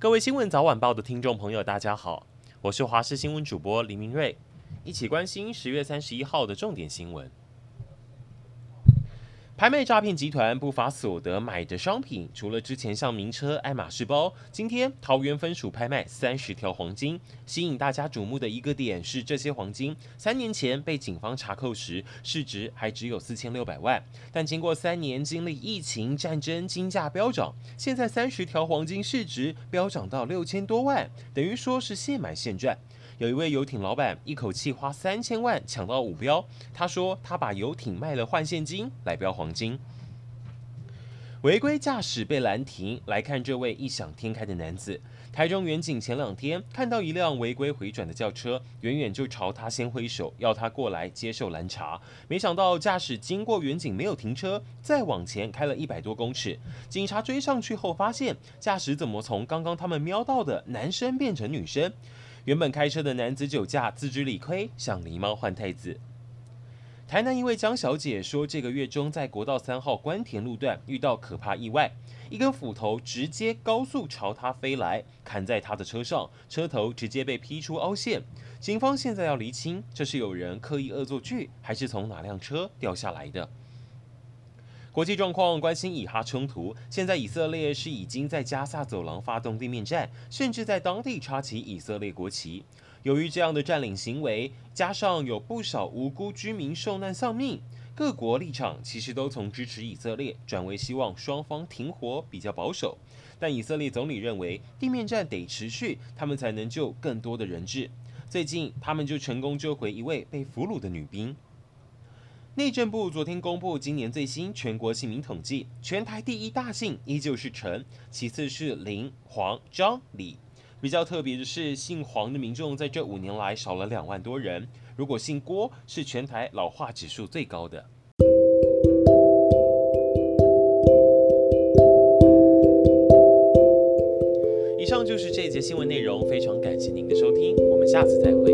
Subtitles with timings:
[0.00, 2.24] 各位新闻早晚报的听众朋友，大家好，
[2.60, 4.38] 我是华视新闻主播林明瑞，
[4.84, 7.28] 一起关心十月三十一号的重点新闻。
[9.58, 17.18] 拍卖诈骗集团不法所得买的商品，除了之前像名车、爱马仕包，今天桃园分署拍卖三十条黄金。
[17.44, 24.00] 吸引大家瞩目的一个点是，这些黄金三年前被警方查扣时，市值还只有四千六百万，
[24.30, 32.78] 但经过三年经历疫情、战争，金价飙涨，现在三十条黄金市值飙涨到六千多万，等于说是现买现赚。
[33.18, 39.76] 有一位游艇老板一口气花三千万抢到五标，他说他把游艇卖了换现金来标黄金。
[41.42, 45.00] 违规驾驶被拦停，来看这位异想天开的男子。
[45.32, 52.00] 台中远警前两天看到一辆违规回转的轿车，远远就朝他先挥手，要他过来接受拦查。
[52.28, 56.56] 没想到驾驶经过远警没有停车，再往前开了一百多公尺。
[56.88, 61.92] 警察追上去后，发现驾驶怎么从刚刚他们瞄到的男生变成女生？
[62.48, 66.00] 原本开车的男子酒驾，自知理亏，想狸猫换太子。
[67.06, 71.92] 台南一位江小姐说，这个月中在国道三号官田路段遇到可怕意外，
[72.30, 78.22] 一根斧头直接高速朝她飞来，砍在她的车上，车头直接被劈出凹陷。
[78.58, 83.46] 警方现在要厘清，这是有人刻意恶作剧，还是从哪辆车掉下来的？
[84.98, 86.74] 国际状况，关心以哈冲突。
[86.90, 92.64] 现在以色列是已经在加萨走廊发动地面战，甚至在当地插起以色列国旗。
[93.04, 97.60] 由于这样的占领行为，加上有不少无辜居民受难丧命，
[97.94, 102.98] 各国立场其实都从支持以色列转为希望双方停火，比较保守。
[103.38, 107.88] 但以色列总理认为地面战得持续，他们才能救更多的人质。
[108.28, 111.36] 最近，他们就成功救回一位被俘虏的女兵。
[112.58, 120.36] 内政部昨天公布今年最新全国姓名统计，全台第一大姓依旧是陈，其次是林、黄、张、李。
[120.80, 124.66] 比较特别的是，姓黄的民众在这五年来少了两万多人。
[124.96, 127.88] 如果姓郭，是全台老化指数最高的。
[134.80, 138.52] 以上就是这节新闻内容，非常感谢您的收听，我们下次再会。